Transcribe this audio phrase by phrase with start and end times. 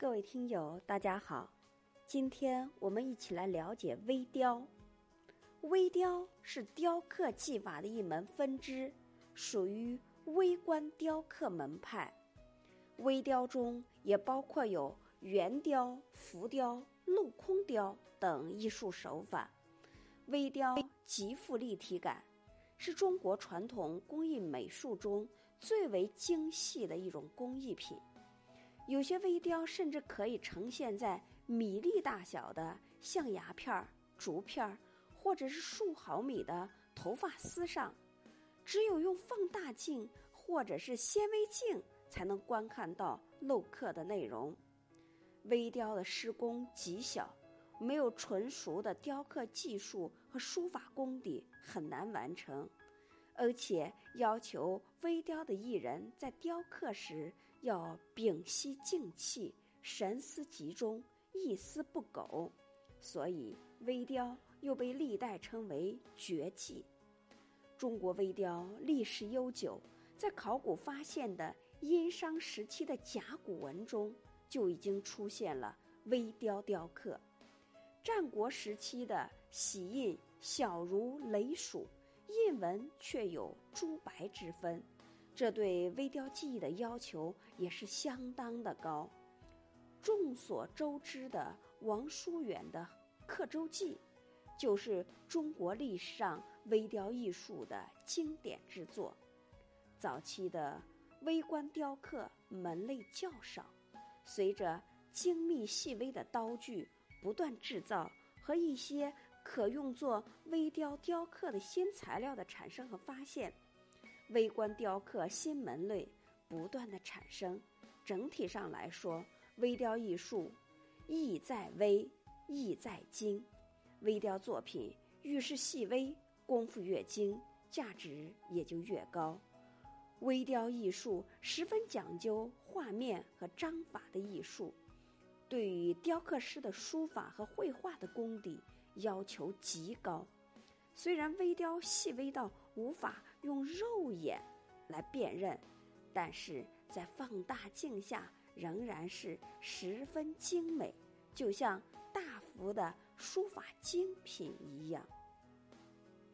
[0.00, 1.52] 各位听友，大家好，
[2.06, 4.66] 今天我们一起来了解微雕。
[5.60, 8.90] 微雕是雕刻技法的一门分支，
[9.34, 12.10] 属于微观雕刻门派。
[12.96, 19.50] 微雕中也包括有圆雕、浮雕、镂空雕等艺术手法。
[20.28, 22.24] 微雕极富立体感，
[22.78, 25.28] 是中国传统工艺美术中
[25.58, 27.98] 最为精细的一种工艺品。
[28.90, 33.86] 有些微雕甚至可以呈现在米粒大小的象牙片、
[34.18, 34.76] 竹片，
[35.14, 37.94] 或者是数毫米的头发丝上，
[38.64, 44.52] 只有用放大镜或者是纤维镜才能观看到镂刻的内容。
[45.44, 47.32] 微雕的施工极小，
[47.78, 52.68] 没有纯熟的雕刻技术和书法功底，很难完成。
[53.34, 62.50] 而且要求微雕的艺人，在雕刻时要屏息静气，神思集中，一丝不苟，
[63.00, 66.84] 所以微雕又被历代称为绝技。
[67.76, 69.80] 中国微雕历史悠久，
[70.16, 74.14] 在考古发现的殷商时期的甲骨文中
[74.48, 77.20] 就已经出现了微雕雕刻。
[78.02, 81.86] 战国时期的玺印小如雷鼠。
[82.46, 84.80] 印文却有朱白之分，
[85.40, 89.08] 这对微雕技艺的要求也是相当的高。
[90.02, 92.86] 众所周知的王叔远的
[93.26, 93.94] 《刻舟记》，
[94.60, 99.16] 就是中国历史上微雕艺术的经典之作。
[99.96, 100.78] 早期的
[101.22, 103.64] 微观雕刻门类较少，
[104.26, 104.78] 随着
[105.10, 106.86] 精密细微的刀具
[107.22, 109.10] 不断制造和一些。
[109.42, 113.50] 可用作微雕雕刻的新材料的产生和发现，
[114.30, 116.08] 微观雕刻新门类
[116.48, 117.60] 不断的产生。
[118.04, 119.24] 整体上来说，
[119.56, 120.52] 微雕艺术
[121.06, 122.10] 意在微，
[122.48, 123.44] 意在精。
[124.00, 126.14] 微雕作品越是细微，
[126.46, 127.40] 功夫越精，
[127.70, 129.38] 价值也就越高。
[130.20, 134.74] 微雕艺术十分讲究画面和章法的艺术，
[135.48, 138.58] 对于雕刻师的书法和绘画的功底。
[138.96, 140.26] 要求极高，
[141.02, 144.38] 虽然微雕细微到无法用肉眼
[144.88, 145.58] 来辨认，
[146.12, 150.94] 但是在放大镜下仍然是十分精美，
[151.34, 151.80] 就像
[152.12, 155.02] 大幅的书法精品一样。